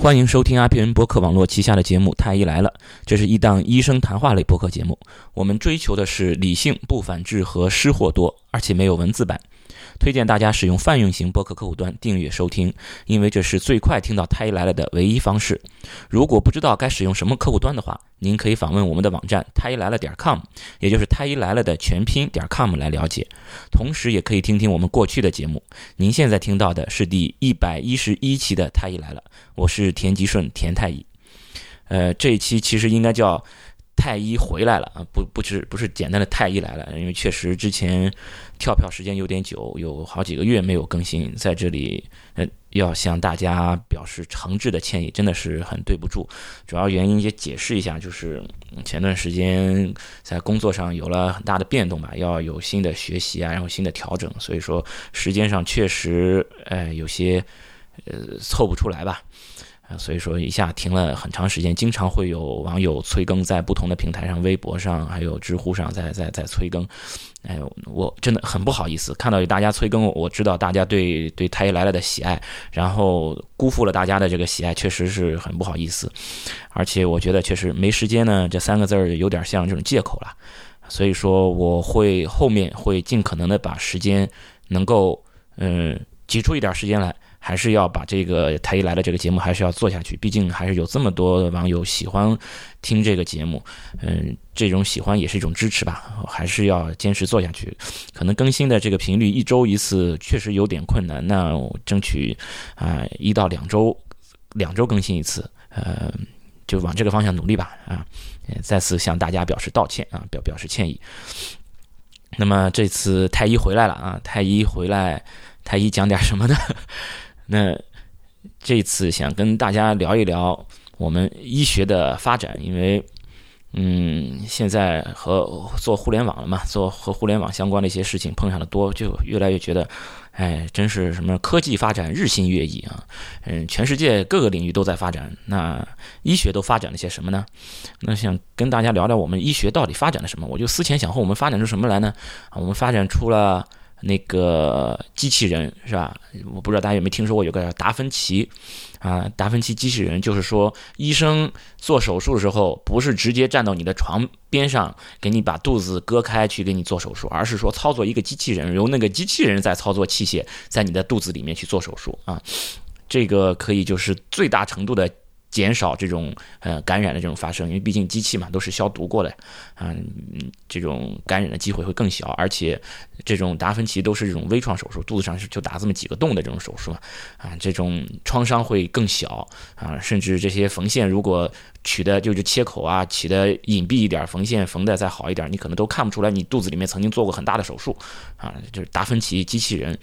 [0.00, 2.72] 欢迎收听阿 P N 播客网络旗下的节目《太医来了》，
[3.04, 4.98] 这是一档医生谈话类博客节目。
[5.34, 9.38] 我们追求的是理性、不反制和失货多，而且没有文字版。
[10.00, 12.72] 推荐大家使用泛用型播客客户端订阅收听，
[13.04, 15.60] 因为这是最快听到《太医来了》的唯一方式。
[16.08, 20.38] 如果不知道该使用什么客户端的话，您可以访问我们的网站太医来了点 com，
[20.78, 23.28] 也就是太医来了的全拼点 com 来了解。
[23.70, 25.62] 同时，也可以听听我们过去的节目。
[25.96, 29.22] 您现在听到的是第一百一十一期的《太医来了》，
[29.54, 31.04] 我是田吉顺，田太医。
[31.88, 33.44] 呃，这一期其实应该叫。
[34.00, 35.04] 太医回来了啊！
[35.12, 38.10] 不，不是不是简单的太医来了，因为确实之前
[38.58, 46.26] 跳票时间有点久，有好几个月没有更新，在这里呃要向大家表示诚挚的歉意，真的是很对不住。
[46.66, 48.42] 主要原因也解释一下，就是
[48.86, 49.92] 前段时间
[50.22, 57.44] 在工作上有了很大的变动吧，要有新的学习啊，然后新的调整，所以说时间上确实呃有些
[58.06, 59.22] 呃凑不出来吧。
[59.98, 66.86] 所以说一下停了很长时间，经常会有网友催更，在不同的平台上，微博上还有知乎上，在在在催更。
[67.42, 76.12] 哎，我真的很不好意思，看到有大家催更，我知道大家对对太医来了的喜爱，然后辜负了大家的这个喜爱，确实是很不好意思。
[76.70, 80.32] 而且我觉得确实没时间呢，这三个字儿有点像这种借口了。
[80.88, 84.28] 所以说我会后面会尽可能的把时间
[84.68, 85.22] 能够
[85.56, 87.14] 嗯挤出一点时间来。
[87.42, 92.38] 还是要把这个太医来了这个节目还是要做下去，毕竟还是有这么多网友喜欢
[92.82, 93.60] 听这个节目，
[94.02, 97.74] 嗯，这种喜欢也是一种支持吧，还是要坚持做下去。
[98.12, 102.36] 可能更新的这个频率一周一次确实有点困难，那我争取
[102.74, 103.98] 啊一到两周，
[104.52, 106.12] 两周更新一次，呃，
[106.66, 108.04] 就往这个方向努力吧，啊，
[108.62, 111.00] 再次向大家表示道歉啊，表表示歉意。
[112.36, 115.24] 那么这次太医回来了啊，太医回来，
[115.64, 116.54] 太医讲点什么呢？
[117.52, 117.76] 那
[118.60, 120.64] 这次想跟大家聊一聊
[120.98, 123.04] 我们医学的发展，因为，
[123.72, 129.88] 嗯，现在和做互联网了嘛，做和互联网相关的一些事情碰上的多，就越来越觉得，
[130.30, 133.04] 哎，真是什么科技发展日新月异啊，
[133.46, 135.84] 嗯，全世界各个领域都在发展，那
[136.22, 137.44] 医学都发展了些什么呢？
[138.02, 140.46] 那想跟大家聊聊我们医学到底发展了什么？
[140.46, 142.14] 我就思前想后，我们发展出什么来呢？
[142.52, 143.66] 我们发展出了。
[144.02, 146.14] 那个机器人是吧？
[146.52, 148.48] 我不知道大家有没有听说过有个达芬奇
[148.98, 162.40] 啊，达芬奇机器人，就是说医生做手术的时候，不是直接站到你的床边上给你把肚子割开去给你做手术，而是说操作一个机器人，由那个机器人在操作器械，在你的肚子里面去做手术啊。
[163.08, 165.10] 这个可以就是最大程度的。
[165.50, 169.30] 减少这种呃感染的这种发生，因为毕竟机器嘛都是消毒过的，
[169.74, 169.94] 啊，
[170.68, 172.80] 这种感染的机会会更小，而且
[173.24, 176.92] 这种达芬奇都是这种微创手术，肚子上是就打这么几个洞的这种手术，
[177.36, 181.50] 啊，这种创伤会更小啊，甚至这些缝线如果
[181.82, 187.96] 取的就是切口啊，起的隐蔽一点，缝线缝的再好一点，你可能都看不出来你肚子里面曾经做过很大的手术
[188.36, 189.98] 啊，就是达芬奇机器人。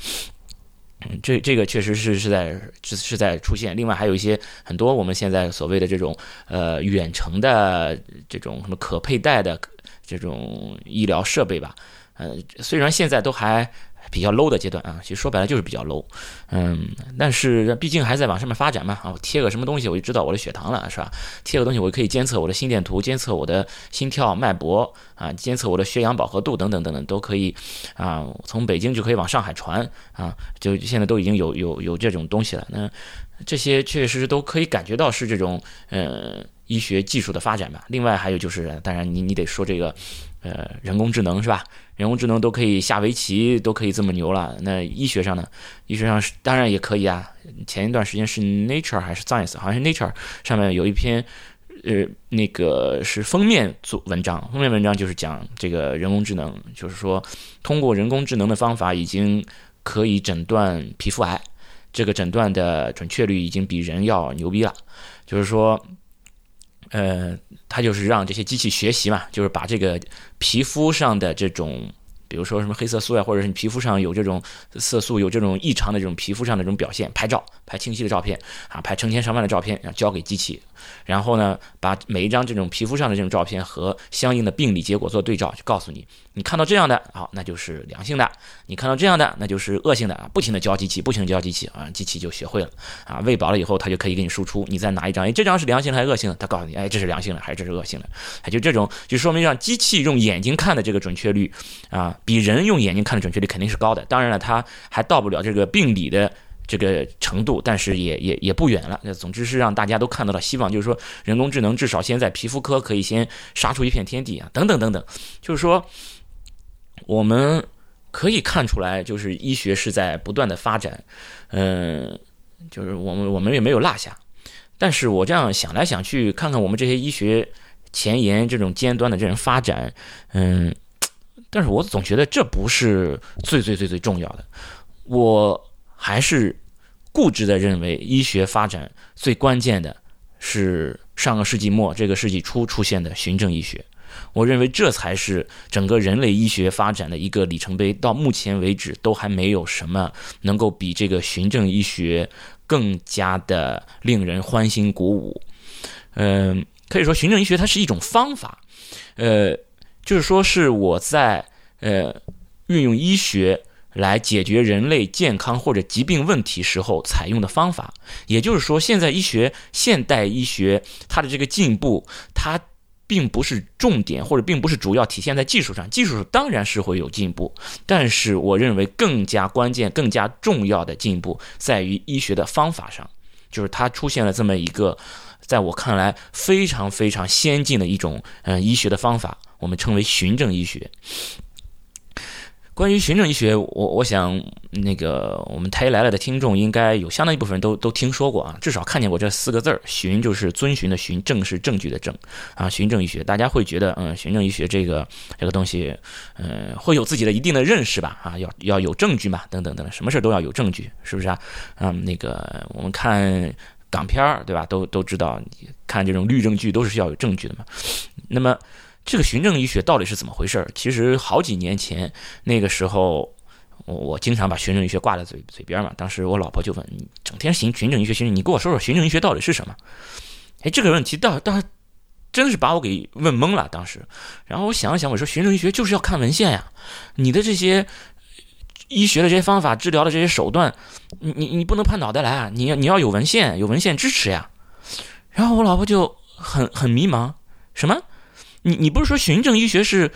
[1.21, 3.75] 这这个确实是是在是是在出现。
[3.75, 6.15] 另外还有一些很多我们现在所谓的这种
[6.47, 9.59] 呃远程的这种什么可佩戴的
[10.05, 11.75] 这种医疗设备吧，
[12.15, 13.69] 呃，虽然现在都还。
[14.09, 16.05] 比较 low 的阶段啊，其实说白了就是比较 low，
[16.49, 21.11] 嗯，但是毕竟还在往上面发展嘛啊，贴个什么东西我就知道我的血糖了是吧？
[21.43, 27.53] 贴个东西我可以监测我的心电图，监测我的心跳脉搏啊，监测我的血氧饱和度等等等等都可以
[27.95, 32.65] 啊，从北京就可以往上海传啊，就现在都已经有有有这种东西了。
[32.69, 32.89] 那
[33.45, 37.85] 这些确实都可以感觉到是这种呃医学技术的发展吧。
[37.87, 39.93] 另外还有就是，当然你你得说这个。
[40.47, 41.61] 呃，人工智能是吧？
[41.97, 44.55] 人工智能都可以下围棋，都可以这么牛了。
[44.61, 45.45] 那医学上呢？
[45.87, 47.29] 医学上是当然也可以啊。
[47.65, 49.57] 前一段时间是 Nature 还是 Science？
[49.57, 50.11] 好像是 Nature
[50.43, 51.25] 上面有一篇，
[51.83, 57.21] 呃，那个是封面做文章，封面文章就是讲这个人工智能，就是说
[57.61, 59.43] 通过人工智能的方法，已经
[59.83, 61.41] 可以诊断皮肤癌，
[61.91, 64.73] 这个诊断的准确率已经比人要牛逼了，
[65.25, 65.83] 就是说。
[66.91, 67.37] 呃，
[67.67, 69.99] 它就是让这些机器学习嘛，就是把这个
[70.37, 71.91] 皮肤上的这种。
[72.27, 74.41] 比如说什么黑色素呀，或者是你皮肤上有这种
[74.75, 78.39] 色素有这种异常的这种皮肤上的这种表现，拍照拍清晰的照片
[78.69, 80.61] 啊，拍成千上万的照片，然后交给机器，
[81.05, 88.25] 然后呢，把每一张这种皮肤上的这种照片和相应的病理结果做对照，就告诉你，你看到这样的，好，那就是良性的；
[88.65, 90.29] 你看到这样的，那就是恶性的啊。
[90.33, 92.69] 不停的教机器，不停的教机器啊，机器就学会了
[93.05, 93.21] 啊。
[93.25, 96.35] 喂饱了以后，它就可以给你输出，你再拿一张，哎，这张是良性的还是恶性的？
[96.35, 98.09] 它告诉你，哎，这是良性的还是这是恶性的？
[98.43, 101.51] 哎，就这种，就说明让机器用眼睛看的这个准确率
[101.89, 102.16] 啊。
[102.27, 106.29] 比人用眼睛看的准确率肯定是高的，当然了，它还到不了这个病理的
[106.67, 108.99] 这个程度，但是也也也不远了。
[109.01, 113.25] 那总之是让大家都看到了希望，就是说人工智能至少先在皮肤科可以先
[113.55, 115.01] 杀出一片天地啊，等等等等。
[115.41, 115.85] 就是说，
[117.05, 117.65] 我们
[118.11, 121.01] 可以看出来，就是医学是在不断的发展，
[121.51, 122.19] 嗯，
[122.69, 124.17] 就是我们我们也没有落下。
[124.77, 127.47] 但是我这样想来想去，看看我们这些医学
[127.93, 129.93] 前沿这种尖端的这种发展，
[130.33, 130.75] 嗯，
[131.57, 134.45] 但是我总觉得这不是最最最最重要的。
[135.05, 135.59] 我
[135.95, 136.55] 还是
[137.11, 139.97] 固执的认为，医学发展最关键的
[140.37, 143.83] 是上个世纪末这个世纪初出现的循证医学。
[144.33, 147.91] 我认为这才是整个人类医学发展的一个里程碑。
[147.91, 150.11] 到目前为止，都还没有什么
[150.41, 152.29] 能够比这个循证医学
[152.67, 155.41] 更加的令人欢欣鼓舞。
[156.13, 158.59] 嗯，可以说循证医学它是一种方法，
[159.15, 159.57] 呃，
[160.07, 161.45] 就是说是我在
[161.81, 162.15] 呃
[162.65, 163.61] 运用医学。
[163.93, 167.91] 来解决人类健康或者疾病问题时候采用的方法，
[168.27, 172.05] 也就是说，现在医学、现代医学它的这个进步，
[172.35, 172.59] 它
[173.07, 177.51] 并不是重点或者并不是主要体现在技术上，技术当然是会有进步，
[177.87, 183.09] 但是我认为更加关键、更加重要的进步在于医学的方法上，
[183.49, 184.95] 就是它出现了这么一个，
[185.41, 190.89] 在我看来非常非常先进的一种嗯医学的方法，我们称为循证医学。
[192.73, 194.39] 关于循证医学，我我想
[194.69, 199.81] 那个我们台来了的听众应该有相当一部分都都听说过啊，至少看见过这四个字儿。
[199.85, 202.15] 循就是遵循的循，证是证据的证
[202.53, 202.69] 啊。
[202.69, 205.07] 循证医学，大家会觉得嗯，循证医学这个
[205.39, 205.91] 这个东西，
[206.35, 208.19] 嗯，会有自己的一定的认识吧？
[208.21, 211.39] 啊，要要有证据嘛，等等等，什么事都要有证据，是不是啊？
[211.79, 213.51] 嗯，那个我们看
[213.89, 214.67] 港片儿对吧？
[214.67, 215.41] 都都知道，
[215.87, 217.65] 看这种律政剧都是需要有证据的嘛。
[218.27, 218.55] 那么。
[219.07, 220.67] 这个循证医学到底是怎么回事？
[220.75, 222.11] 其实好几年前
[222.43, 223.33] 那个时候，
[223.85, 225.93] 我我经常把循证医学挂在嘴嘴边嘛。
[225.95, 229.73] 当时我老婆就问：“你整天循循证医学，循证，你给我说说循证医学到底是什么？”
[230.63, 231.53] 哎，这个问题倒倒
[232.33, 233.69] 真的是把我给问懵了。
[233.69, 234.05] 当时，
[234.45, 236.69] 然后我想了想，我说：“循证医学就是要看文献呀，
[237.15, 237.87] 你的这些
[238.89, 240.75] 医学的这些方法、治疗的这些手段，
[241.21, 242.51] 你你你不能拍脑袋来啊！
[242.53, 244.49] 你要你要有文献，有文献支持呀。”
[245.31, 247.31] 然后我老婆就很很迷茫，
[247.73, 248.01] 什么？
[248.63, 250.11] 你你不是说循证医学是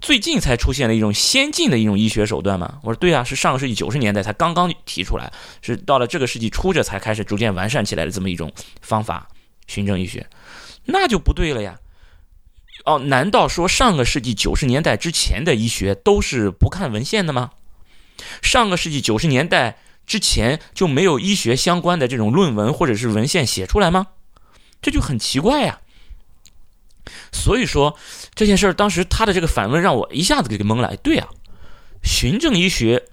[0.00, 2.78] 最近才出现的一种先进的一种医学手段吗？
[2.82, 8.50] 我说对啊，是上个世纪九十年代才刚刚提出来，是到了这个世纪初这才开始逐渐完善起来的这么一种
[8.80, 9.28] 方法——
[9.68, 10.26] 循证医学，
[10.86, 11.78] 那就不对了呀！
[12.86, 17.50] 哦，难道说上个世纪九十年代之前的医学都是不看文献的吗？
[18.40, 19.76] 上个世纪九十年代
[20.06, 24.06] 之前就没有医学相关的这种论文或者是文献写出来吗？
[24.80, 25.80] 这就很奇怪呀！
[27.32, 27.96] 所以说
[28.34, 30.96] 这件事儿，当时他的这个反问让我一下子给给懵了。
[30.96, 31.28] 对呀，
[32.02, 33.04] 循证医学，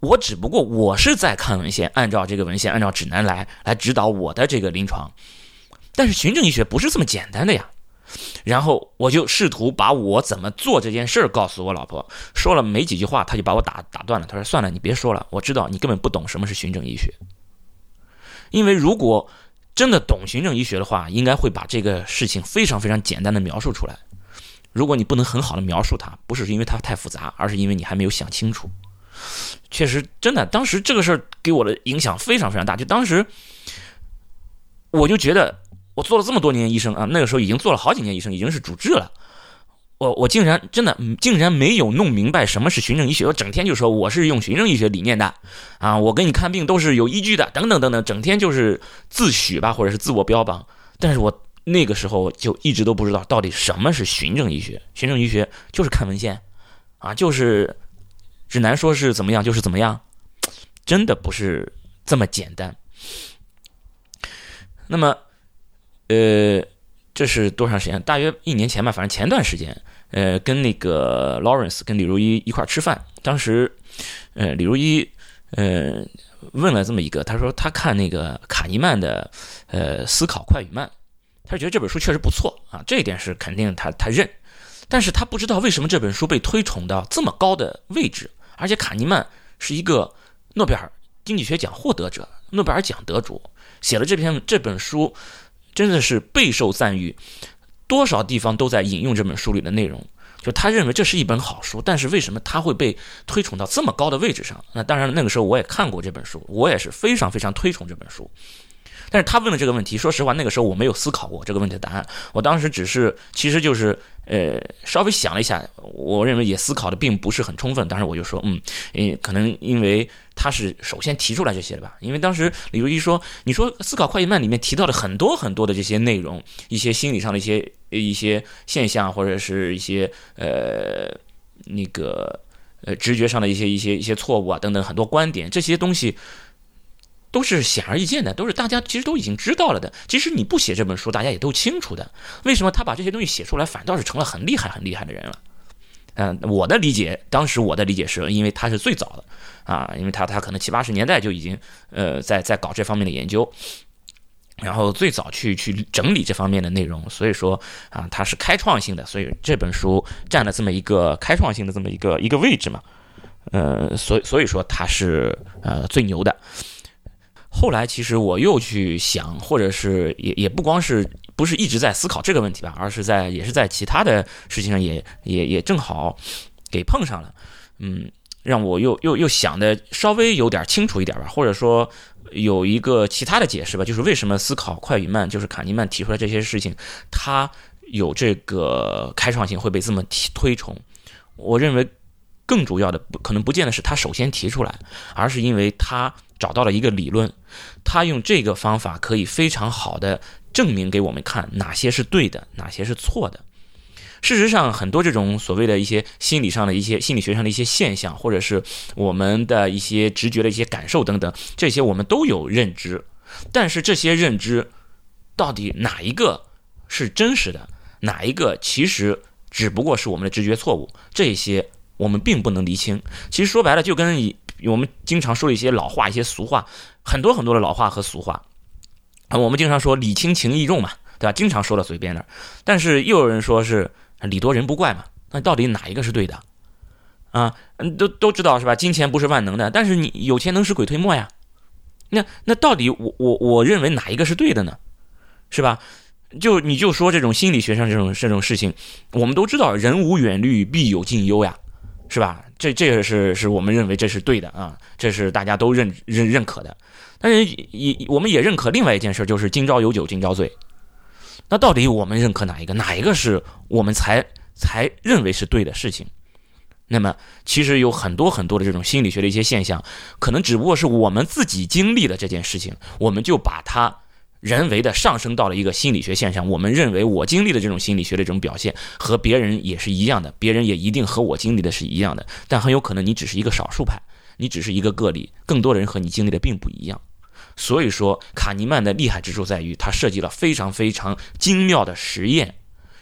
[0.00, 5.10] 我只不过我是在看文献，按照这个文献，按照指南来来指导我的这个临床。
[5.94, 7.70] 但是循证医学不是这么简单的呀。
[8.44, 14.26] 然后我就试图把我怎么做这件事儿告诉我老婆，说了没几句话，他就把我打打断了。
[14.26, 17.12] 他说：“算了，你别说了，我知道你根本不懂什么是循证医学，
[18.50, 19.30] 因为如果……”
[19.78, 23.96] 真的懂行政医学的话，应该会把这个事情非常非常简单的描述出来。
[24.72, 28.68] 如果你不能很好的描述它，不是因为它太复杂，而是因为你还没有想清楚。
[29.70, 32.74] 确实，真的，当时这个事儿给我的影响非常非常大。
[32.74, 33.24] 就当时，
[34.90, 35.56] 我就觉得
[35.94, 39.12] 我做了这么多年医生啊，那个时候已经做了好几年医生，已经是主治了。
[39.98, 45.34] 我我竟然真的竟然没有弄明白什么是循证医学，我整天就说我是用循证医学理念的，
[45.78, 50.64] 啊，我给你看病都是有依据的，等等等等，整天就是自诩吧，或者是自我标榜。
[51.00, 54.80] 但是我那个时候就一直都不知道到底什么是循证医学。
[54.94, 56.40] 循证医学就是看文献，
[56.98, 57.76] 啊，就是
[58.48, 60.00] 指南说是怎么样就是怎么样，
[60.86, 61.72] 真的不是
[62.06, 62.76] 这么简单。
[64.86, 65.18] 那么，
[66.06, 66.62] 呃。
[67.14, 68.00] 这是多长时间？
[68.02, 73.70] 大约一年前吧，反正前段时间，呃，跟那个 Lawrence 跟李如一一块吃饭，当时，
[74.34, 75.08] 呃，李如一，
[75.50, 76.06] 呃，
[76.52, 79.30] 问了这么一个，他说他看那个卡尼曼的，
[79.66, 80.90] 呃，思考快与慢，
[81.44, 84.28] 他觉得这本书确实不错啊，这一点是肯定他他认，
[84.88, 89.26] 但是他不知道为什么这本书被推崇到这么高的位置，而且卡尼曼
[89.58, 90.14] 是一个
[90.54, 90.90] 诺贝尔
[91.24, 93.42] 经济学奖获得者，诺贝尔奖得主，
[93.80, 95.14] 写了这篇这本书。
[95.74, 97.14] 真的是备受赞誉，
[97.88, 100.00] 多少地方都在引用这本书里的内容。
[100.40, 104.64] 就他认为这是一本好书，但是为什么他会被推崇到这么高的位置上？
[104.72, 108.30] 那当然，那个时候我也看过这本书，我也是非常非常推崇这本书。
[109.10, 112.06] 但是他问的这个问题，说实话，那个时候我没有思考过这个问题的答案。
[112.32, 117.86] 我当时只是，其实就是呃，稍微想了一下，我认为也思考的并不是很充分。
[117.88, 118.60] 当时我就说，嗯，
[119.22, 121.96] 可能因为他是首先提出来这些的吧。
[122.00, 131.08] 因为当时李如一说，你说《思考快与慢》里面提到了很多很多的这些内容，一些心理上的一些一些现象，或者是一些呃
[131.64, 132.40] 那个
[132.82, 136.16] 呃直觉上的一些一些一些错误啊等等很多观点，这些东西。
[137.38, 139.92] 都是显而易见的，都是大家其实都已经知道了的。
[140.08, 142.10] 即使你不写这本书，大家也都清楚的。
[142.42, 145.38] 为什么他把这些东西写出来，反倒是成了很厉害、很厉害的人了？
[146.14, 149.24] 嗯，我的理解，当时我的理解是因为他是最早的
[149.72, 151.56] 啊，因为他他可能七八十年代就已经
[151.92, 153.48] 呃在在搞这方面的研究，
[154.56, 162.82] 然后最早去去整理这方面的内容，所以说啊他是开创性的，所以这本书占了这么一个开创性的这么一个一个位置嘛。
[163.52, 166.36] 呃，所以所以说他是呃最牛的。
[167.60, 176.16] 后来其实我又去想，或者是也也不光是不是一直在思考这个问题吧，而是在也是在其他的事情上也也也正好
[176.70, 177.34] 给碰上了，
[177.80, 178.08] 嗯，
[178.44, 181.90] 让我又又又想的稍微有点清楚一点吧，或者说
[182.30, 186.72] 有一个其他的解释吧，就是为什么思考快与慢，就是卡尼曼提出来这些事情，
[187.10, 187.50] 他
[187.90, 190.76] 有这个开创性会被这么提推崇，
[191.34, 191.88] 我认为
[192.48, 194.80] 更主要的可能不见得是他首先提出来，
[195.14, 196.12] 而是因为他。
[196.38, 197.32] 找到了一个理论，
[197.82, 200.20] 他用这个方法可以非常好的
[200.52, 203.40] 证明给我们看哪些是对的，哪些是错的。
[204.22, 208.62] 事实上，很多这种所谓的一些心理上的一些心理学上的一些现象，或者是
[208.94, 213.04] 我们的一些直觉的一些感受等等，这些我们都有认知。
[213.50, 214.70] 但是这些认知
[215.34, 216.44] 到底哪一个
[216.86, 217.68] 是真实的，
[218.02, 223.02] 哪一个其实只不过是我们的直觉错误，这些我们并不能厘清。
[223.28, 224.34] 其实说白了，就跟以。
[224.64, 226.66] 我们经常说一些老话、一些俗话，
[227.02, 228.42] 很多很多的老话和俗话。
[229.30, 230.90] 我们经常说礼轻情意重嘛，
[231.20, 231.32] 对吧？
[231.32, 232.26] 经常说到嘴边那儿。
[232.64, 233.88] 但是又有人说是
[234.22, 235.04] 礼多人不怪嘛。
[235.30, 236.40] 那到底哪一个是对的
[237.30, 237.54] 啊？
[237.96, 238.74] 都都知道是吧？
[238.74, 241.28] 金钱不是万能的，但是你有钱能使鬼推磨呀。
[242.10, 244.76] 那那到底我我我认为哪一个是对的呢？
[245.50, 245.78] 是吧？
[246.40, 248.74] 就你就说这种心理学上这种这种事情，
[249.12, 251.56] 我们都知道人无远虑，必有近忧呀。
[252.08, 252.44] 是吧？
[252.58, 256.76] 这这个是是我们认为这是对的啊，这是大家都认认认可的。
[257.18, 260.50] 但是也我们也认可另外一件事，就是今朝有酒今朝醉。
[261.48, 262.74] 那到底我们认可哪一个？
[262.74, 264.24] 哪一个是我们才
[264.54, 266.06] 才认为是对的事情？
[266.86, 269.82] 那么其实有很多很多的这种心理学的一些现象，
[270.18, 273.94] 可能只不过是我们自己经历的这件事情，我们就把它。
[274.40, 284.00] 人为的上升到了一个心理学现象，我们认为我经历的这种心理学的这种表现和别人也是一样的，别人也一定和我经历的是一样的，但很有可能你只是一个少数派，
[284.36, 287.00] 你只是一个个例，更多人和你经历的并不一样。
[287.56, 292.54] 所以说，卡尼曼的厉害之处在于他设计了非常非常精妙的实验，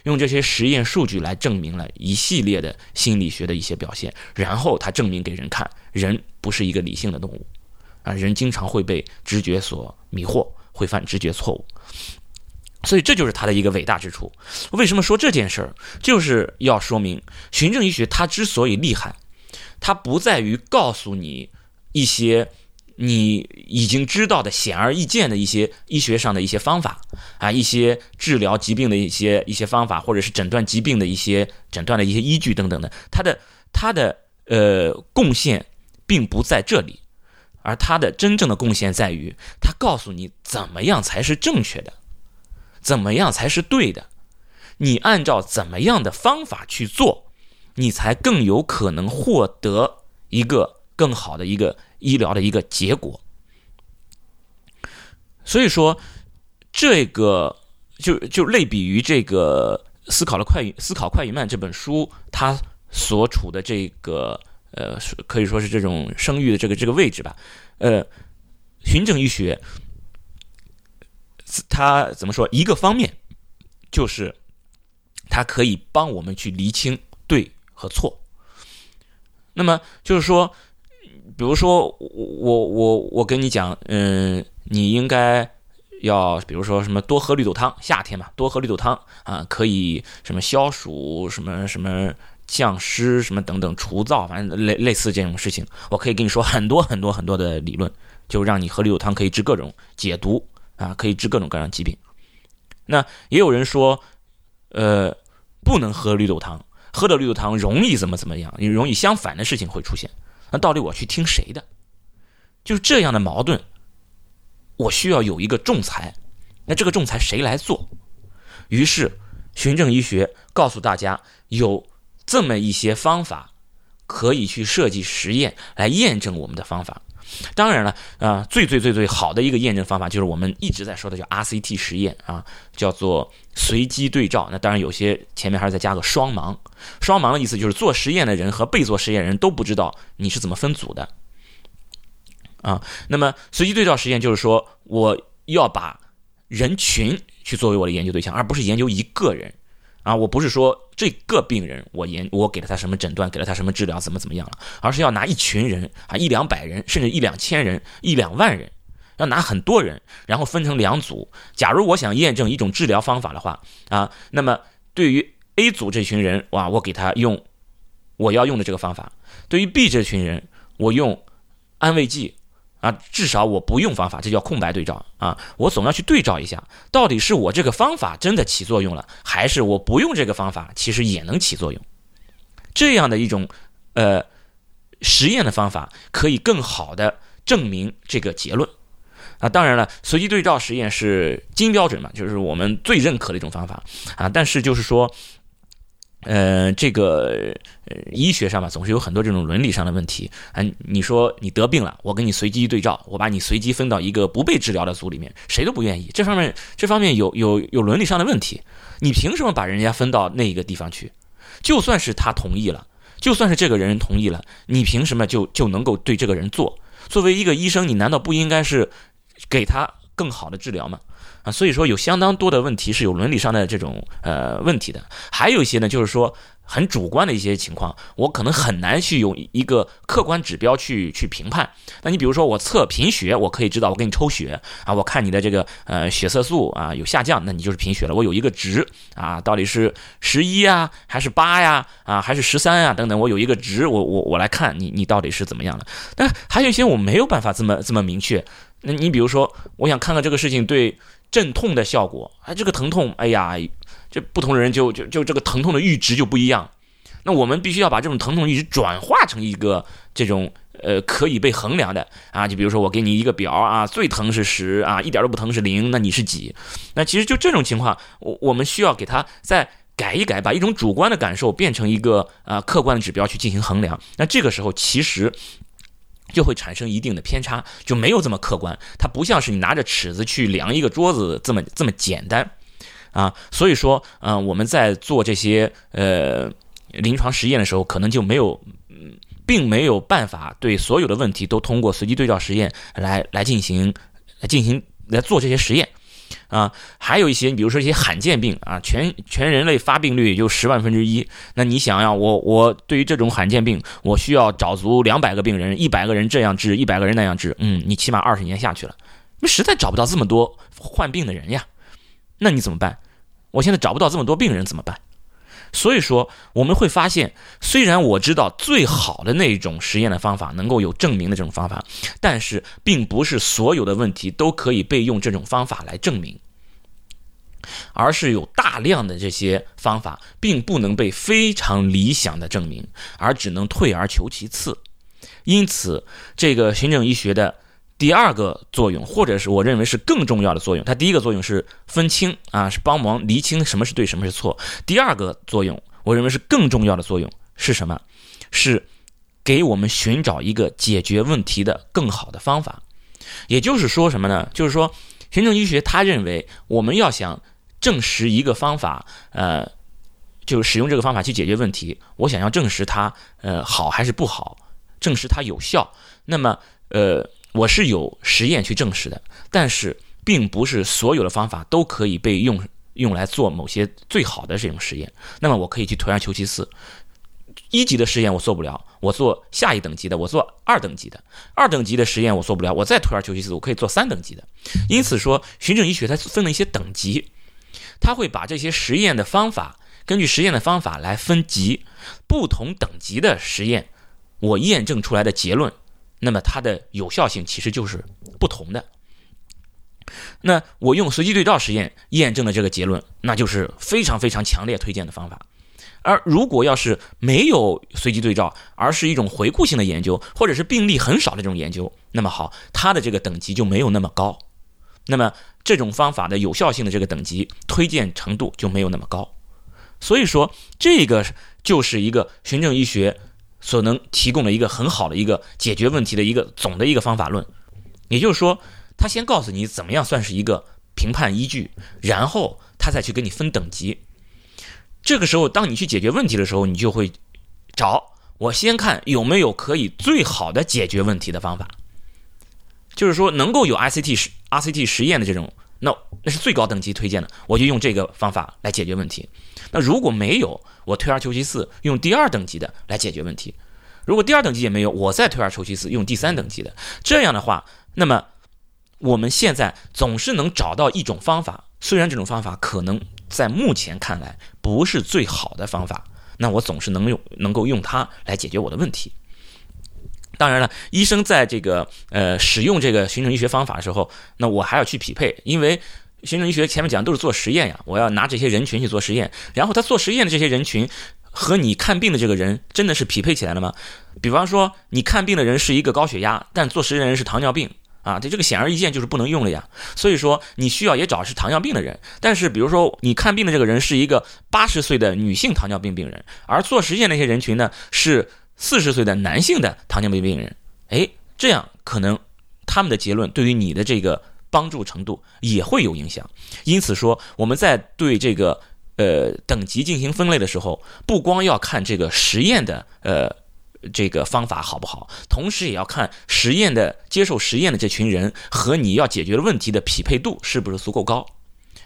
[0.05, 7.47] 用这些实验数据来证明了一系列的心理学的一些表现，然后他证明给人看，人不是一个理性的动物，
[8.02, 10.49] 啊，人经常会被直觉所迷惑。
[10.76, 11.64] 会犯直觉错误，
[12.85, 14.30] 所以这就是他的一个伟大之处。
[14.73, 19.16] 为什么说这件事儿，就是要说明循证医学它之所以厉害，
[19.80, 21.49] 它不在于告诉你
[21.92, 22.47] 一些
[22.97, 27.00] 你已经知道的显而易见的一些医学上的一些方法
[27.38, 32.92] 啊，一些治疗疾病的一些一些方法，或者是诊断疾病的一些诊断的一些依据等等的。
[33.11, 33.38] 它的
[33.73, 34.16] 它的
[34.47, 35.64] 呃贡献
[36.06, 37.00] 并不在这里。
[37.67, 41.95] 而他的真正的贡献在于，他告诉你怎么样才是正确的，
[42.81, 44.07] 怎么样才是对的，
[44.77, 47.27] 你按照怎么样的方法去做，
[47.75, 53.21] 你才更有可能获得一个更好的一个医疗的一个结果。
[55.45, 55.99] 所以说，
[56.71, 57.57] 这个
[57.99, 62.57] 就就类比于这个《思考的快与思考快与慢》这本书，它
[62.93, 64.41] 所处的这个。
[64.76, 67.35] 呃，可以说是这种声誉的这个这个位置吧。
[67.78, 68.06] 呃，
[68.85, 69.59] 循证医学，
[71.68, 72.47] 它怎么说？
[72.52, 73.16] 一个方面
[73.90, 74.35] 就是
[75.30, 78.21] 它可以帮我们去厘清对和错。
[79.54, 80.54] 那么就是说，
[81.38, 85.50] 比如说我我我我跟你讲，嗯，你应该
[86.02, 92.14] 要，比如说什么多喝绿豆汤，夏天嘛，多喝绿豆汤啊，可以什么消暑，什么什么。
[92.47, 97.91] 降湿什么等等除燥，反正类类似这种事情，我可以跟你说很多很多很多的理论，
[98.29, 101.97] 就让你喝绿豆汤可以治各种解毒啊，可以治各种各样疾病。
[102.87, 104.00] 那也有人说，
[104.71, 105.17] 呃，
[105.65, 110.09] 不能喝绿豆汤，喝了绿豆汤容易怎么怎么样，容易相反的事情会出现。
[110.50, 111.65] 那到底我去听谁的？
[112.62, 113.61] 就是这样的矛盾，
[114.76, 116.15] 我需要有一个仲裁，
[116.65, 117.88] 那这个仲裁谁来做？
[118.69, 119.19] 于是
[119.55, 121.85] 循证医学告诉大家有
[122.26, 123.52] 这么一些方法，
[124.06, 127.00] 可以去设计实验来验证我们的方法。
[127.56, 132.45] 当然了，啊，最最最最好的一个验证方法就是我们一直在说的叫 RCT 实验啊，
[132.76, 134.49] 叫做随机对照。
[134.52, 136.56] 那当然有些前面还是再加个双盲。
[137.00, 141.09] 双盲的意思就是做实验的人和被做实验人都不知道你是怎么分组的
[142.62, 142.80] 啊。
[143.09, 145.99] 那么随机对照实验就是说我要把
[146.47, 149.52] 人群去作为我的研究对象，而不是研究一个人。
[150.07, 158.71] 啊，我不是说这个病人，我研我给了他什么诊断，给了他什么治疗，怎么怎么样了，而是要拿一群人啊，一两百人，甚至一两千人，一两万人，
[159.17, 161.29] 要拿很多人，然后分成两组。
[161.57, 164.61] 假如我想验证一种治疗方法的话，啊，那么
[164.95, 167.43] 对于 A 组这群人，哇，我给他用
[168.17, 169.11] 我要用的这个方法；
[169.49, 170.47] 对于 B 这群人，
[170.77, 171.21] 我用
[171.79, 172.36] 安慰剂。
[172.87, 175.37] 啊，至少我不用方法，这叫空白对照啊！
[175.57, 176.62] 我总要去对照一下，
[176.93, 181.83] 到底是我这个方法真的起作用了，还是我不用这个方法其实也能起作用？
[182.73, 183.49] 这样的一种
[183.95, 184.25] 呃
[185.02, 188.69] 实验的方法，可以更好的证明这个结论
[189.40, 189.49] 啊！
[189.49, 193.83] 当然了，随机对照实验是金标准嘛，就是我们最认可的一种方法
[194.16, 194.28] 啊！
[194.28, 195.12] 但是就是说。
[196.26, 197.54] 呃，这个
[197.87, 200.61] 呃，医学上吧，总是有很多这种伦理上的问题啊。
[200.78, 206.11] 你说你得病了，我给你随机对照，我把你随机分到一个不被治疗的组里面，谁都不愿意。
[206.12, 208.61] 这方面这方面有有有伦理上的问题。
[208.99, 211.12] 你凭什么把人家分到那一个地方去？
[211.62, 212.87] 就算是他同意了，
[213.21, 216.78] 就算是这个人同意了，你凭什么就就能够对这个人做？
[217.09, 218.90] 作为一个医生，你难道不应该是
[219.49, 220.99] 给他更好的治疗吗？
[221.47, 225.00] 啊，所以说有相当多的问题是有伦理上的这种呃问题的，
[225.31, 226.35] 还有一些呢，就是说
[226.65, 231.71] 很主观的一些情况，我可能很难去用一个客观指标去去评判。
[232.03, 238.15] 那你比如说我测贫血，我可以知道，我给你抽血啊，我看你的这个呃血色素啊有下降，那你就是贫血了。
[238.17, 238.85] 我有一个值
[239.15, 245.87] 啊，到底是十一啊，还是八呀，啊还是十三呀等等，我有一个值，我我我来看你你到底是怎么样的。
[246.17, 248.45] 但还有一些我没有办法这么这么明确。
[248.83, 250.99] 那你比如说，我想看看这个事情对。
[251.28, 253.56] 镇痛的效果，哎，这个疼痛，哎呀，
[254.09, 256.71] 这不同的人就就就这个疼痛的阈值就不一样。
[257.25, 259.84] 那我们必须要把这种疼痛阈值转化成一个
[260.15, 266.54] 这种呃可以被衡量的啊，就比如说我给你一个表啊，最疼是十啊，一点都不疼是零，那你是几？
[266.95, 274.00] 那其实就这种情况，我我们需要给他再改一改，把一种主观的感受变成一个啊客观的指标去进行衡量。
[274.17, 275.30] 那这个时候其实。
[276.37, 278.79] 就会产生一定的偏差，就没有这么客观。
[278.99, 282.51] 它不像是你拿着尺子去量一个桌子这么这么简单，
[283.11, 286.53] 啊，所以说，嗯，我们在做这些呃
[286.91, 293.95] 临床实验的时候，可能就没有，嗯，并没有办法对所有的问题都通过随机对照实验来来进行
[294.41, 295.89] 来进行来做这些实验。
[296.49, 301.26] 啊，还有一些，你比如说一些罕见病啊，全全人类发病率也就十万分之一。
[301.54, 308.95] 那你想要，我我对于这种罕见病，我需要找足两百个病人，一百个人这样治，一百个人那样治，嗯，你起码二十年下去了，
[309.41, 311.65] 那实在找不到这么多患病的人呀，
[312.39, 312.99] 那你怎么办？
[313.50, 314.99] 我现在找不到这么多病人怎么办？
[315.73, 321.85] 所以说，我们会发现，虽然我知道最好的那一种实验的方法能够有证明的这种方法，
[322.21, 326.39] 但是并不是所有的问题都可以被用这种方法来证明，
[327.93, 332.87] 而是有大量的这些方法并不能被非常理想的证明，
[333.19, 334.79] 而只能退而求其次。
[335.45, 336.05] 因此，
[336.37, 337.57] 这个循证医学的。
[337.99, 344.59] 第二个作用，或者是我认为是更重要的作用，它第一个作用是分清啊，是帮忙厘清什么是对，什么是错。
[344.85, 347.99] 第二个作用，我认为是更重要的作用是什么？
[348.50, 348.87] 是
[349.43, 352.82] 给我们寻找一个解决问题的更好的方法。
[353.49, 354.47] 也就是说什么呢？
[354.52, 354.95] 就是说，
[355.30, 357.43] 循证医学他认为，我们要想
[357.80, 359.67] 证实一个方法，呃，
[360.45, 364.59] 就是使用这个方法去解决问题，我想要证实它，呃，好还是不好，
[365.00, 365.91] 证实它有效，
[366.26, 366.59] 那么，
[366.91, 367.26] 呃。
[367.56, 372.62] 我是有实验去证实的，但是并不是所有的方法都可以被用
[372.95, 375.12] 用来做某些最好的这种实验。
[375.40, 376.69] 那么我可以去退而求其次，
[377.71, 381.23] 一级的实验我做不了，我做下一等级的，我做二等级的，
[381.54, 384.42] 二等级的实验我做不了，我再退而求其次，我可以做三等级的。
[384.88, 387.30] 因此说，循证医学它分了一些等级，
[388.00, 391.84] 它会把这些实验的方法根据实验的方法来分级，
[392.26, 393.88] 不同等级的实验，
[394.40, 395.73] 我验证出来的结论。
[396.21, 398.05] 那么它的有效性其实就是
[398.39, 398.85] 不同的。
[400.43, 405.41] 那我用随机对照实验验证了这个结论，那就是非常非常强烈推荐的方法。
[406.02, 414.39] 而如果要是没有随机对照，而是一种回顾性的研究，或者是病例很少的这种研究，那么好，它的这个等级就没有那么高
[415.09, 415.33] 那么
[415.65, 419.35] 这种方法的有效性的这个等级推荐程度就没有那么高。
[420.00, 421.25] 所以说，这个
[421.65, 423.19] 就是一个循证医学
[423.67, 427.45] 所能提供的一个很好的一个解决问题的一个总的一个方法论。
[428.07, 428.61] 也就是说，
[428.97, 433.99] 他先告诉你怎么样算是一个评判依据，然后他再去给你分等级。
[435.02, 437.11] 这个时候，当你去解决问题的时候，你就会
[437.75, 441.67] 找我先看有没有可以最好的解决问题的方法，
[442.95, 449.28] 就是说能够有 RCT 实 RCT 实验的这种，那那是最高等级推荐的，我就用这个方法来解决问题。
[449.71, 453.54] 那如果没有，我退而求其次，用第二等级的来解决问题。
[454.04, 456.75] 如果第二等级也没有，我再退而求其次，用第三等级的。
[457.02, 458.25] 这样的话，那么
[458.99, 463.00] 我们现在总是能找到一种方法，虽然这种方法可能。
[463.28, 466.04] 在目前看来，不是最好的方法。
[466.39, 469.12] 那我总是能用，能够用它来解决我的问题。
[470.37, 475.81] 当然了，医生在这个呃使用这个循证医学方法的时候，那我还要去匹配，因为
[476.25, 480.89] 循证医学前面讲都是做实验呀，我要拿这些人群去做实验，然后他做实验的这些人群
[481.31, 483.73] 和你看病的这个人真的是匹配起来了吗？
[484.21, 487.71] 比方说，你看病的人是一个高血压，但做实验的人是糖尿病。
[488.03, 489.69] 啊，这这个显而易见就是不能用了呀。
[489.97, 500.56] 所以说你需要也找是糖尿病的人，但是比如说你看病的这个人是一个八十岁的女性糖尿病病人，而做实验那些人群呢是四十岁的男性的糖尿病病人，
[500.88, 502.19] 哎，这样可能
[502.66, 506.28] 他们的结论对于你的这个帮助程度也会有影响。
[506.64, 508.60] 因此说我们在对这个
[508.97, 513.34] 呃等级进行分类的时候，不光要看这个实验的呃。
[513.92, 515.08] 这个方法好不好？
[515.28, 521.25] 同时也要看实验的接受实验的这群人和你要解决的问题的匹配度是不是足够高。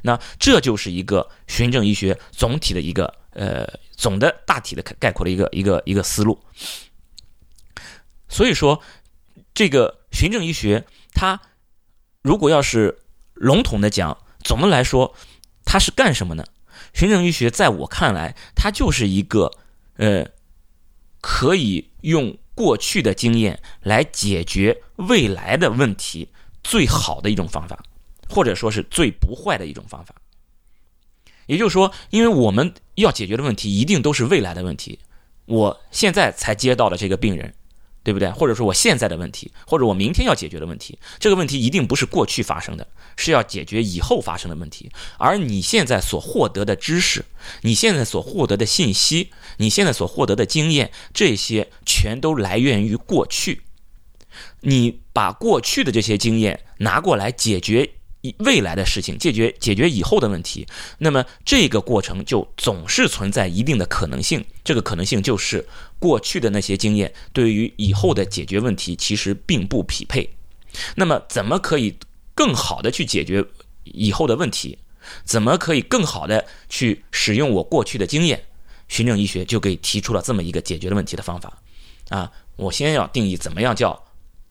[0.03, 6.43] 那这就是一个循证医学总体的一个呃总的大体的概括的一个一个一个思路。
[8.29, 8.83] 所以说，
[9.55, 11.41] 这个循证医学它
[12.23, 13.01] 如果要是
[13.35, 15.15] 笼统的讲，总的来说
[15.65, 16.45] 它是干什么呢？
[16.93, 19.53] 循证医学在我看来，它就是一个
[19.97, 20.27] 呃。
[21.23, 26.31] 可以用过去的经验来解决未来的问题，
[26.65, 27.85] 最好的一种方法，
[28.31, 30.14] 或者说是最不坏的一种方法。
[31.47, 34.99] 也就是说，因为我们要解决的问题一定都是未来的问题，
[35.45, 37.53] 我现在才接到了这个病人。
[38.03, 38.31] 对不对？
[38.31, 44.90] 或者说我现在的问题，或者我明天要解决的问题，这个问题一定不是过去发生的，是要解决以后发生的问题。
[45.19, 47.23] 而你现在所获得的知识，
[47.61, 53.64] 你现在所获得的信息，你现在所获得的经验，这些全都来源于过去。
[54.61, 57.90] 你把过去的这些经验拿过来解决。
[58.22, 60.66] 以未来的事情解决解决以后的问题，
[60.98, 64.44] 那么这个过程就总是存在一定的可能性。
[64.62, 65.66] 这个可能性就是
[65.98, 70.28] 过去的那些经验对于以后的解决问题其实并不匹配。
[70.96, 71.96] 那么怎么可以
[72.35, 73.44] 更好的去解决
[73.85, 74.78] 以后的问题？
[75.24, 78.44] 怎么可以更好的去使用我过去的经验？
[78.87, 81.62] 循证医学就给提出了这么一个解决的问题的方法。
[82.11, 84.04] 啊，我先要定义怎么样叫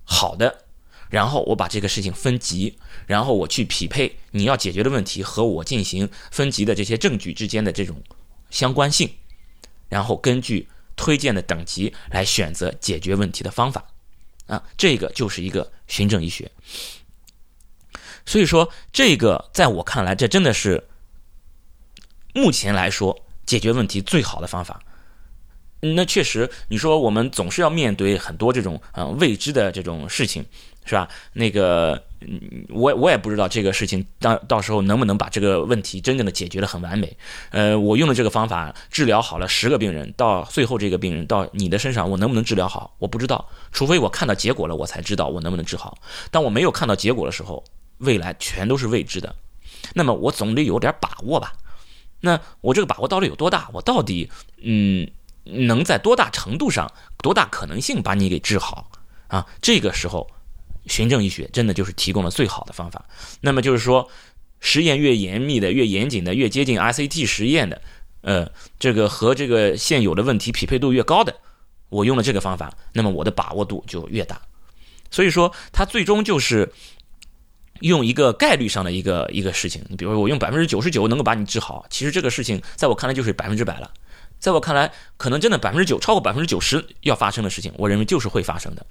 [0.03, 0.65] 好的。
[1.10, 8.02] 然后我把这个事情分级，然后我去匹配你要解决的问题和我进行分级的这些证据之间的这种
[8.52, 9.10] 相关性，
[9.89, 13.84] 然后根据推荐的等级来选择解决问题的方法，
[14.45, 16.52] 啊，这个就是一个循证医学。
[18.26, 20.88] 所以说，这个在我看来，这真的是
[22.36, 24.80] 目前来说解决问题最好的方法。
[25.82, 30.45] 那确实，你说我们总是要面对很多这种呃未知的这种事情。
[30.86, 31.08] 是吧？
[31.34, 32.04] 那个，
[32.70, 37.15] 我我也不知道这个事情到到时候能不能把这个问题真正的解决的很完美。
[37.52, 42.96] 呃，我用的这个方法治疗好了十个病人，到最后这个病人到你的身上，我能不能治疗好？
[42.98, 46.00] 我不知道，除非我看到结果了，我才知道我能不能治好。
[46.32, 47.63] 当我没有看到结果的时候，
[48.00, 49.36] 未来全都是未知的。
[49.94, 51.54] 那么我总得有点把握吧？
[52.22, 53.70] 那我这个把握到底有多大？
[53.74, 54.32] 我到底
[54.63, 55.08] 嗯，
[55.44, 58.89] 能在多大程度上、多大可能性把你给治好
[59.28, 59.46] 啊？
[59.62, 60.28] 这个时候。
[60.89, 63.06] 循证医学真的就是提供了最好的方法。
[63.39, 64.10] 那么就是说，
[64.60, 67.82] 实验越严密的、越严谨的、越接近 RCT 实验的，
[68.21, 71.34] 呃，这个和这个现有的问题匹配度越高的，
[71.88, 74.41] 我用了这个方法，那么我的把握度就越大。
[75.10, 76.71] 所以说，它最终就是
[77.80, 79.82] 用一个概率上的一个一个事情。
[79.88, 83.91] 你比如说，我用百分之九十九能够把你治好，其实这个事情在我看来就是百分之百了。
[84.39, 88.86] 在我看来，可能真的百分之九超过百分之九十要发生的事情，我认为就是会发生的。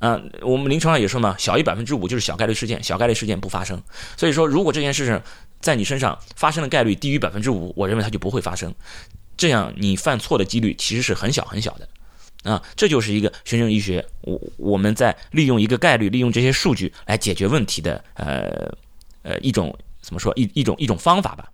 [0.00, 3.82] 嗯，我们临床上也说嘛，小于百分之五就是小概率事件，小概率事件不发生。
[4.16, 5.20] 所以说，如果这件事情
[5.60, 8.72] 在你身上发生的概率低于百分之五，我认为它就不会发生。
[9.36, 11.88] 这样你犯错的几率其实是很小很小的。
[12.44, 18.72] 啊，这就是一个循证医学，我我们在利用一个概率，利用这些数据来解决问题的，呃
[19.22, 21.50] 呃一种怎么说一一种一种方法吧。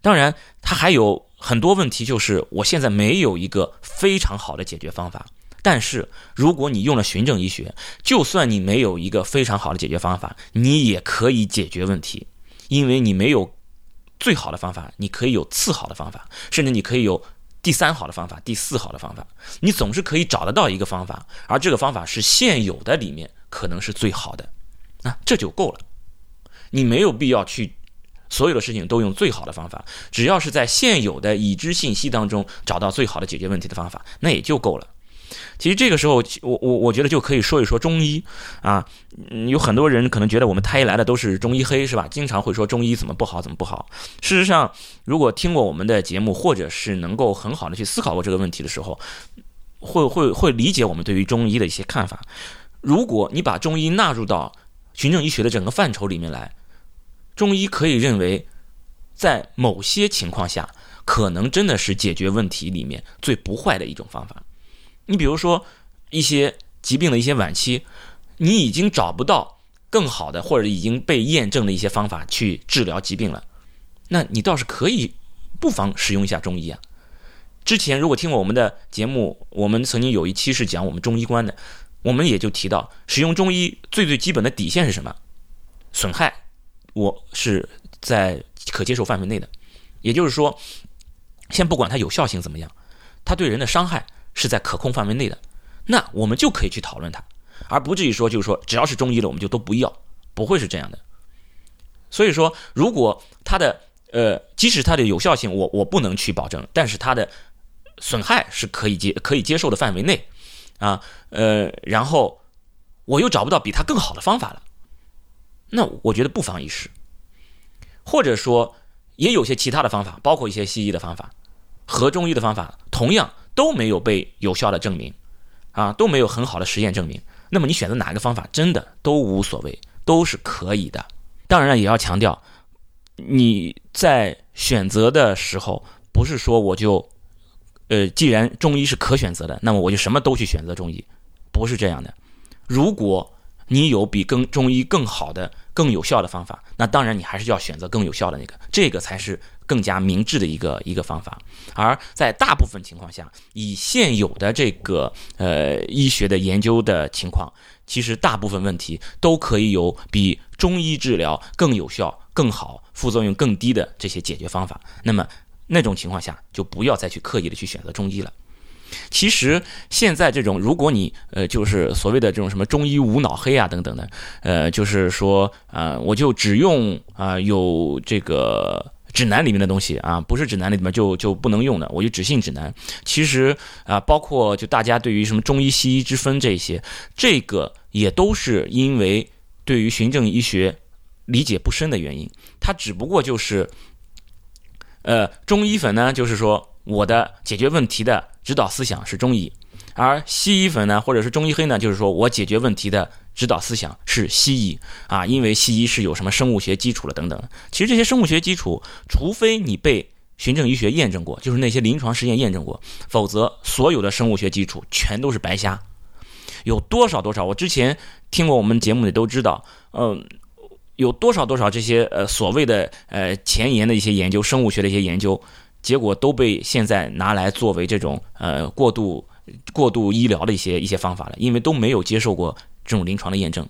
[0.00, 5.26] 当然，它还有很多问题，就是我现在没有一个非常好的解决方法。
[5.64, 12.26] 但是，如果你用了循证医学，就算你没有一个非常好的解决方法，你也可以解决问题，
[12.68, 13.56] 因为你没有
[14.20, 17.24] 最好的方法，你可以有次好的方法，甚至你可以有
[17.62, 19.26] 第三好的方法、第四好的方法，
[19.60, 24.46] 你总是可以找得到一个方法，而这个方法是现有的里面可能是最好的，
[25.00, 25.78] 那这就够了。
[26.72, 27.74] 你没有必要去
[28.28, 34.88] 所有的事情都用最好的方法，只要是在现有的已知信息当中找到最好的解决问题的方法，那也就够了。
[35.58, 38.22] 其实这个时候，我我我觉得就可以说一说中医
[38.62, 38.86] 啊，
[39.48, 42.06] 有很多人可能觉得我们太医来的都是中医黑，是吧？
[42.10, 43.86] 经常会说中医怎么不好，怎么不好。
[44.20, 44.72] 事实上，
[45.04, 48.98] 如果听过我们的节目，或者是能够很好的去思考过这个问题的时候，
[49.80, 52.20] 会会会理解我们对于中医的一些看法。
[52.80, 54.52] 如果你把中医纳入到
[54.92, 56.54] 循证医学的整个范畴里面来，
[57.34, 58.46] 中医可以认为，
[59.12, 60.68] 在某些情况下，
[61.04, 64.43] 可能真的是解决问题里面最不坏的一种方法。
[65.06, 65.64] 你比如说
[66.10, 67.84] 一些疾病的一些晚期，
[68.38, 73.44] 你已经找不到更好的或者已经被验证的一些方法去治疗疾病了，
[74.08, 75.14] 那你倒是可以
[75.60, 76.78] 不妨使用一下中医啊。
[77.64, 81.56] 之前如果听过我们的节目，我们曾经有一期是讲我们中医观的，
[82.02, 85.16] 我们也就提到使用中医最最基本的底线是什么？
[85.92, 86.42] 损害
[86.92, 87.68] 我是
[88.00, 89.48] 在可接受范围内的，
[90.02, 90.58] 也就是说，
[91.50, 92.70] 先不管它有效性怎么样，
[93.24, 94.06] 它对人的伤害。
[94.34, 95.38] 是在可控范围内的，
[95.86, 97.24] 那我们就可以去讨论它，
[97.68, 99.92] 而不至于说就是说只要是中医的我们就都不要，
[100.34, 100.98] 不会是这样的。
[102.10, 103.80] 所以说，如果它的
[104.12, 107.28] 呃，即使它的有效性我我不能去保证，但是它的
[107.98, 110.28] 损害是可以接可以接受的范围内
[110.78, 112.40] 啊，呃，然后
[113.04, 114.62] 我又找不到比它更好的方法了，
[115.70, 116.90] 那我觉得不妨一试，
[118.04, 118.76] 或者说
[119.16, 121.32] 也有些其他的方法，包括一些西医的方法
[121.86, 123.30] 和中医的方法，同样。
[123.56, 125.14] 都没有被有效的证明，
[125.70, 127.22] 啊，都没有很好的实验证明。
[127.50, 131.06] 那么你选择哪一个方法，真的都无所谓，都是可以的。
[131.46, 132.42] 当然了，也要强调，
[133.14, 137.08] 你在选择的时候，不是说我就，
[137.86, 141.04] 呃，既然中医是可选择的，那么我就什么都去选择中医，
[141.52, 142.12] 不是这样的。
[142.66, 143.32] 如果
[143.68, 149.40] 你有比更中医更好的、更有效的方法，那当然你还是要选择更有效的那个，这个才是。
[149.66, 151.38] 更加明智的一个一个方法，
[151.74, 157.50] 而在大部分情况下，以现有的这个呃医学的研究的情况，
[157.86, 164.78] 其实大部分问题都可以有比中医治疗更有效、更好、副作用更低的这些解决方法。
[165.02, 165.26] 那么
[165.68, 168.30] 那种情况下，就不要再去刻意的去选择中医了。
[169.10, 174.08] 其实现在这种，如果你呃就是所谓的这种什么中医无脑黑啊等等的，
[174.42, 178.92] 呃就是说啊我就只用啊有这个。
[179.14, 182.74] 指南里面的东西啊，不是指南里面就就不能用的，我就只信指南。
[183.04, 186.82] 其实啊，包括就大家对于什么中医西医之分这些，
[187.16, 189.30] 这个也都是因为
[189.64, 190.76] 对于循证医学
[191.26, 192.28] 理解不深的原因。
[192.58, 193.70] 它只不过就是，
[195.02, 199.52] 呃，中医粉呢，就是说我的解决问题的指导思想是中医，
[199.94, 203.10] 而西医粉呢，或者是中医黑呢，就是说我解决问题的。
[203.34, 204.78] 指导思想是西医
[205.08, 207.42] 啊，因为西医是有什么生物学基础了等等。
[207.72, 215.82] 其实这些生物学基础，除非你被循证医学验证过，就是那些临床实验验证过，否则所有的生物学基础全都是白瞎。
[216.62, 217.44] 有多少多少？
[217.44, 217.98] 我之前
[218.30, 220.24] 听过我们节目里都知道，嗯，
[220.94, 225.42] 有多少多少这些呃所谓的呃前沿的一些研究，生物学的一些研究，
[225.82, 229.26] 结果都被现在拿来作为这种呃过度
[229.72, 232.56] 过度医疗的一些一些方法了，因为都没有接受过。
[232.86, 233.66] 这种临床的验证，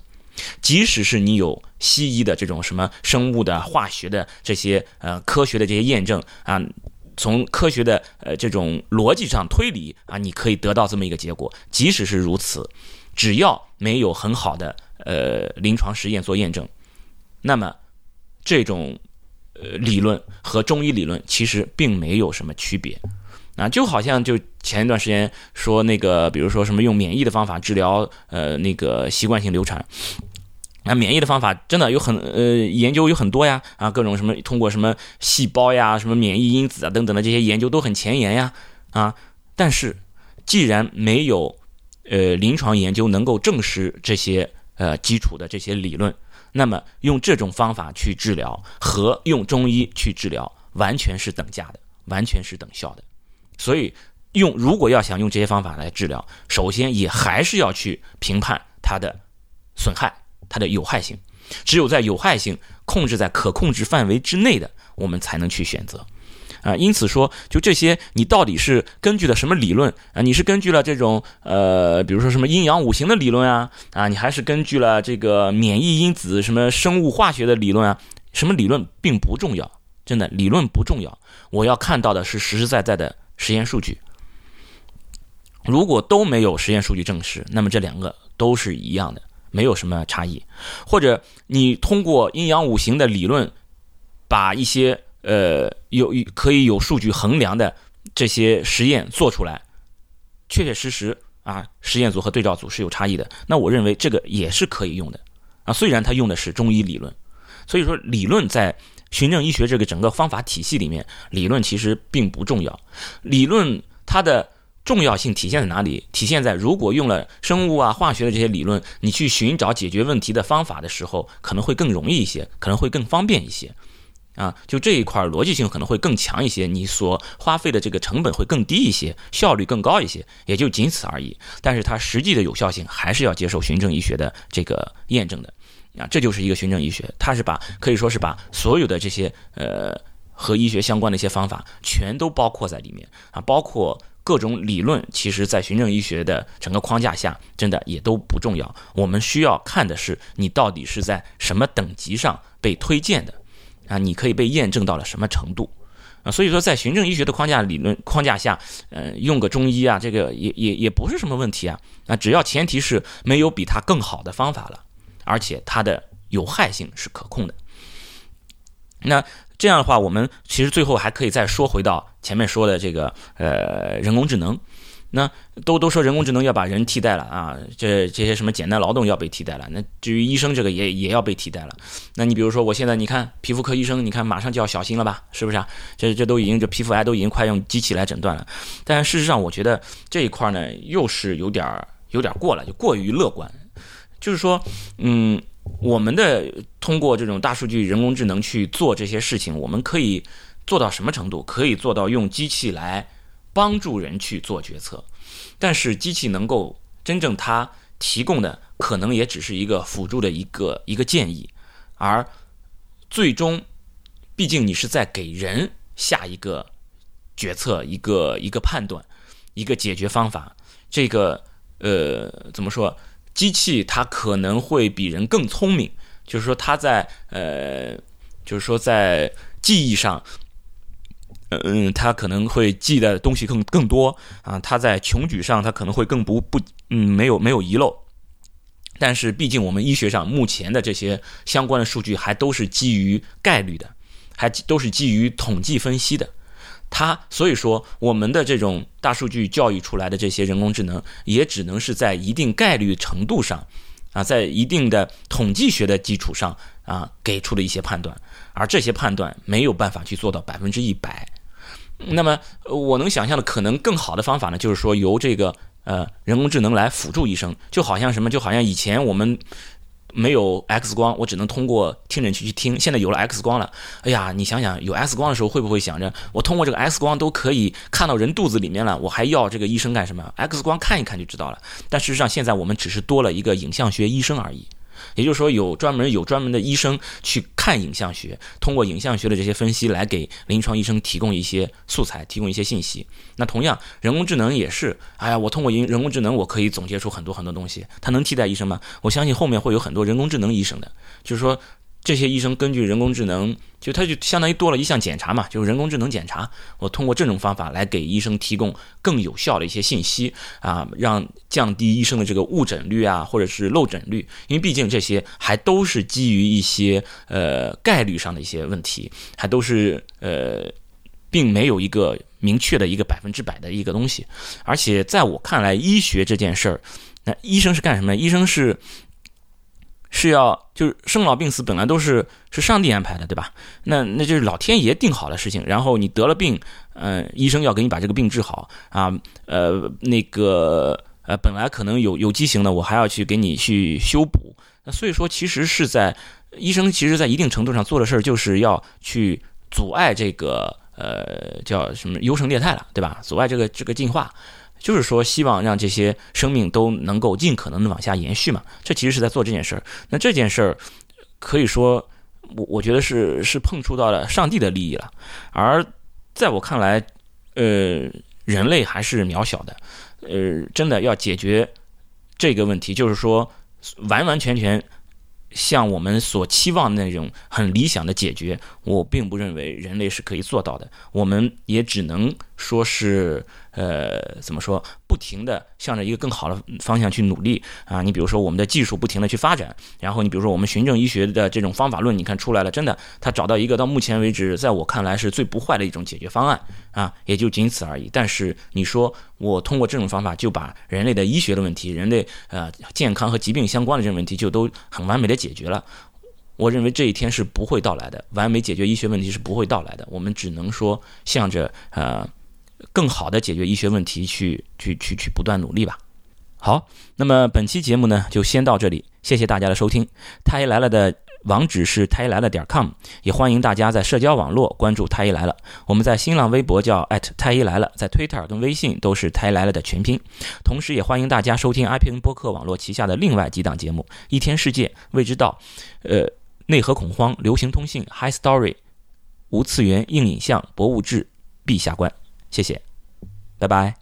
[0.60, 6.60] 即使是你有西医的这种什么生物的、化学的这些呃科学的这些验证啊，
[7.16, 11.54] 从科学的呃这种逻辑上推理啊，你可以得到这么一个结果。
[11.70, 12.68] 即使是如此，
[13.14, 16.68] 只要没有很好的呃临床实验做验证，
[17.40, 17.72] 那么
[18.44, 18.98] 这种
[19.52, 22.98] 呃理论和中医理论其实并没有什么区别。
[23.56, 29.86] 啊，就好像就前一段时间说那个，比如说什么用免疫的方法治疗呃那个习惯性流产，
[30.82, 38.52] 啊，免疫的方法真的有很呃研究有很多呀，啊，各种什么通过什么细胞呀、什么免疫因子啊等等的这些研究都很前沿呀，
[38.90, 39.14] 啊，
[39.54, 39.96] 但是
[40.44, 41.56] 既然没有
[42.10, 46.12] 呃临床研究能够证实这些呃基础的这些理论，
[46.50, 53.04] 那么用这种方法去治疗和用中医去治疗完全是等价的，完全是等效的。
[53.58, 53.92] 所以，
[54.32, 59.14] 用如果要想用这些方法来治疗，首先也还是要去评判它的
[59.76, 60.12] 损害、
[60.48, 61.18] 它的有害性。
[61.64, 66.04] 只有在有害性控制在可控制范围之内的，我们才能去选择。
[66.62, 70.22] 啊，因此说，就这些，你到底是根据了什么理论啊？
[70.22, 73.70] 你是根据了这种呃，比如说什么阴阳五行的理论啊？
[73.92, 77.98] 啊，你还是根据了这个免疫因子什么生物化学的理论啊？
[78.32, 79.70] 什么理论并不重要，
[80.06, 81.18] 真的理论不重要。
[81.50, 83.98] 我要看到的是实实在在的实验数据。
[85.64, 90.42] 如果都没有实验数据证实，那么这两个都是一样的，没有什么差异。
[90.86, 93.50] 或者你通过阴阳五行的理论，
[94.28, 95.00] 把一些。
[95.26, 97.74] 呃，有可以有数据衡量的
[98.14, 99.58] 这些实验做出来，
[100.50, 103.26] 确确实实啊，实验组和对照组是有差异的。
[103.46, 105.18] 那我认为这个也是可以用的
[105.62, 107.10] 啊，虽然它用的是中医理论，
[107.66, 108.76] 所以说理论在
[109.14, 112.80] 循证医学这个整个方法体系里面，理论其实并不重要。
[113.22, 114.50] 理论它的
[114.84, 116.08] 重要性体现在哪里？
[116.10, 123.72] 体现在如果用了生物啊、化学的这些理论，你去寻找解决问题的方法的时候，可能会更容易一些，可能会更方便一些。
[124.34, 131.38] 啊，就这一块逻辑性可能会更强一些，你所花费的这个成本会更低一些，效率更高一些，也就仅此而已。
[131.62, 135.54] 但是它实际的有效性还是要接受循证医学的这个验证的。
[135.98, 139.94] 啊，这就是一个循证医学，它是把可以说是把所有的这些呃
[140.32, 148.74] 和医学相关的一些方法全都包括在里面啊，包括各种理论，其实在循证医学的整个框架下，真的也都不重要。
[148.94, 153.34] 我们需要看的是你到底是在什么等级上被推荐的。
[153.86, 155.68] 啊，你可以被验证到了什么程度
[156.22, 156.32] 啊？
[156.32, 161.78] 所以说，在循证医学的框架理论框架下，呃，用个中医啊，这个也也也不是什么问题啊。
[162.06, 164.84] 啊，只要前提是没有比它更好的方法了，
[165.24, 167.54] 而且它的有害性是可控的。
[169.00, 169.22] 那
[169.58, 174.58] 这样的话，我们其实最后还可以再说回到前面说的这个呃人工智能。
[175.16, 175.30] 那
[175.64, 179.68] 都都说人工智能要把人替代了啊，这这些什么简单劳动要被替代了。
[179.70, 181.68] 那至于医生这个也也要被替代了。
[182.16, 185.68] 那你比如说我现在你看皮肤科医生，你看马上就要小心了吧，是不是啊？
[185.96, 188.44] 这这都已经这皮肤癌都已经快用机器来诊断了。
[188.82, 191.64] 但事实上，我觉得这一块呢又是有点
[192.10, 193.48] 有点过了，就过于乐观。
[194.24, 194.64] 就是说，
[194.96, 195.42] 嗯，
[195.80, 200.22] 我们的通过这种大数据、人工智能去做这些事情，我们可以
[200.66, 201.42] 做到什么程度？
[201.42, 203.06] 可以做到用机器来。
[203.52, 205.04] 帮助人去做决策，
[205.60, 211.48] 但是机器能够真正它提供的可能也只是一个辅助的一个一个建议，
[211.94, 212.26] 而
[213.08, 213.62] 最终，
[214.34, 216.66] 毕竟你是在给人下一个
[217.36, 219.04] 决策、一个一个判断、
[219.54, 220.56] 一个解决方法。
[220.90, 221.40] 这个
[221.78, 222.96] 呃，怎么说？
[223.34, 225.90] 机器它可能会比人更聪明，
[226.26, 227.96] 就是说它在呃，
[228.44, 230.22] 就是说在记忆上。
[231.62, 236.58] 嗯，他可能会记的东西更更多啊，他在穷举上他可能会更不不
[236.90, 237.96] 嗯没有没有遗漏，
[238.98, 243.88] 但是毕竟我们医学上目前的这些相关的数据还都是基于概率的，
[244.34, 246.28] 还都是基于统计分析的，
[246.96, 253.66] 它所以说我们的这种大数据教育出来的这些人工智能也只能是在一定概率程度上
[254.12, 258.16] 啊，在一定的统计学的基础上啊给出的一些判断，
[258.52, 261.26] 而这些判断没有办法去做到百分之一百。
[261.98, 262.38] 那么，
[262.70, 265.52] 我能想象的可能更好的方法呢，就是说由这个
[265.82, 269.36] 呃人工智能来辅助医生，就好像什么，就好像以前我们
[270.14, 273.70] 没有 X 光，我只能通过听诊器去听，现在有了 X 光了。
[274.02, 281.58] 哎呀，你想想，有 X 光的时候，会不会想着我通过这个 X 光都可以看到人肚子里面了，我还要这个医生干什么？X 光看一看就知道了。
[281.88, 284.66] 但事实上，现在我们只是多了一个影像学医生而已。
[285.14, 293.06] 也就是说，有专门有专门的医生去看影像学，通过影像学的这些分析来给临床医生提供一些素材，提供一些信息。
[293.36, 297.86] 那同样，人工智能也是，哎呀，我通过人人工智能，我可以总结出很多很多东西。
[298.00, 298.80] 它能替代医生吗？
[299.02, 300.90] 我相信后面会有很多人工智能医生的，
[301.22, 301.58] 就是说。
[302.04, 306.48] 这些医生根据人工智能，就他就相当于多了一项检查嘛，就是人工智能检查。
[306.78, 314.28] 我通过这种方法来给医生提供更有效的一些信息啊，让降低医生的这个误诊率啊，或者是漏诊率。
[314.48, 320.70] 因为毕竟这些还都是基于一些呃概率上的一些问题，还都是呃，
[321.30, 324.26] 并没有一个明确的一个百分之百的一个东西。
[324.64, 326.80] 而且在我看来，医学这件事儿，
[327.24, 328.14] 那医生是干什么？
[328.14, 328.78] 医生是。
[330.16, 333.52] 是要就是生老病死本来都是是上帝安排的，对吧？
[333.82, 335.60] 那那就是老天爷定好的事情。
[335.66, 336.58] 然后你得了病，
[336.94, 339.12] 嗯，医生要给你把这个病治好啊。
[339.46, 340.96] 呃，那个
[341.26, 344.54] 呃，本来可能有有畸形的，我还要去给你去修补。
[344.84, 346.16] 那所以说，其实是在
[346.56, 349.42] 医生其实在一定程度上做的事儿，就是要去
[349.72, 353.18] 阻碍这个呃叫什么优胜劣汰了，对吧？
[353.20, 354.32] 阻碍这个这个进化，
[354.84, 358.62] 就是说希望让这些生命都能够尽可能的往下延续嘛。
[358.82, 359.82] 这其实是在做这件事儿。
[360.10, 360.76] 那这件事儿
[361.38, 362.06] 可以说，
[362.54, 365.10] 我我觉得是是碰触到了上帝的利益了。
[365.52, 365.82] 而
[366.34, 367.02] 在我看来，
[367.54, 368.10] 呃，
[368.44, 369.74] 人类还是渺小的，
[370.20, 371.66] 呃，真的要解决
[372.36, 373.50] 这个问题，就是说
[374.10, 374.84] 完完全全。
[375.50, 380.90] 像我们所期望的那种很理想的解决，我并不认为人类是可以做到的。
[381.12, 383.46] 我们也只能说是。
[383.74, 384.82] 呃，怎么说？
[385.06, 388.02] 不停的向着一个更好的方向去努力啊！
[388.02, 396.60] 你比如说，我们的技术不停的去发展，然后你比如说，我们循证医学的这种方法论，你看出来了，真的，他找到一个到目前为止，在我看来是最不坏的一种解决方案
[396.90, 398.08] 啊，也就仅此而已。
[398.12, 405.84] 但是你说我通过这种方法就把人类的医学的问题、人类呃健康和疾病相关的这种问题就都很完美的解决了，
[406.56, 410.04] 我认为这一天是不会到来的，完美解决医学问题是不会到来的。
[410.10, 412.28] 我们只能说向着呃。
[412.92, 415.98] 更好的解决医学问题，去去去去不断努力吧。
[416.56, 420.08] 好，那么本期节目呢，就先到这里，谢谢大家的收听。
[420.44, 421.14] 太医来了的
[421.44, 422.88] 网址是太医来了点 com，
[423.22, 425.54] 也欢迎大家在社交网络关注太医来了。
[425.86, 427.06] 我们在新浪微博叫
[427.36, 430.18] 太医来了，在 Twitter 跟微信都是太医来了的全拼。
[430.64, 435.58] 同时，也欢迎大家收听 IPN 播客网络旗下的另外几档节目：一天世界、未知道、
[436.02, 436.26] 呃
[436.66, 438.76] 内核恐慌、流行通信、High Story、
[439.50, 441.28] 无次元硬影像、博物志、
[441.66, 442.10] 陛下观。
[442.54, 442.80] 谢谢，
[443.58, 443.96] 拜拜。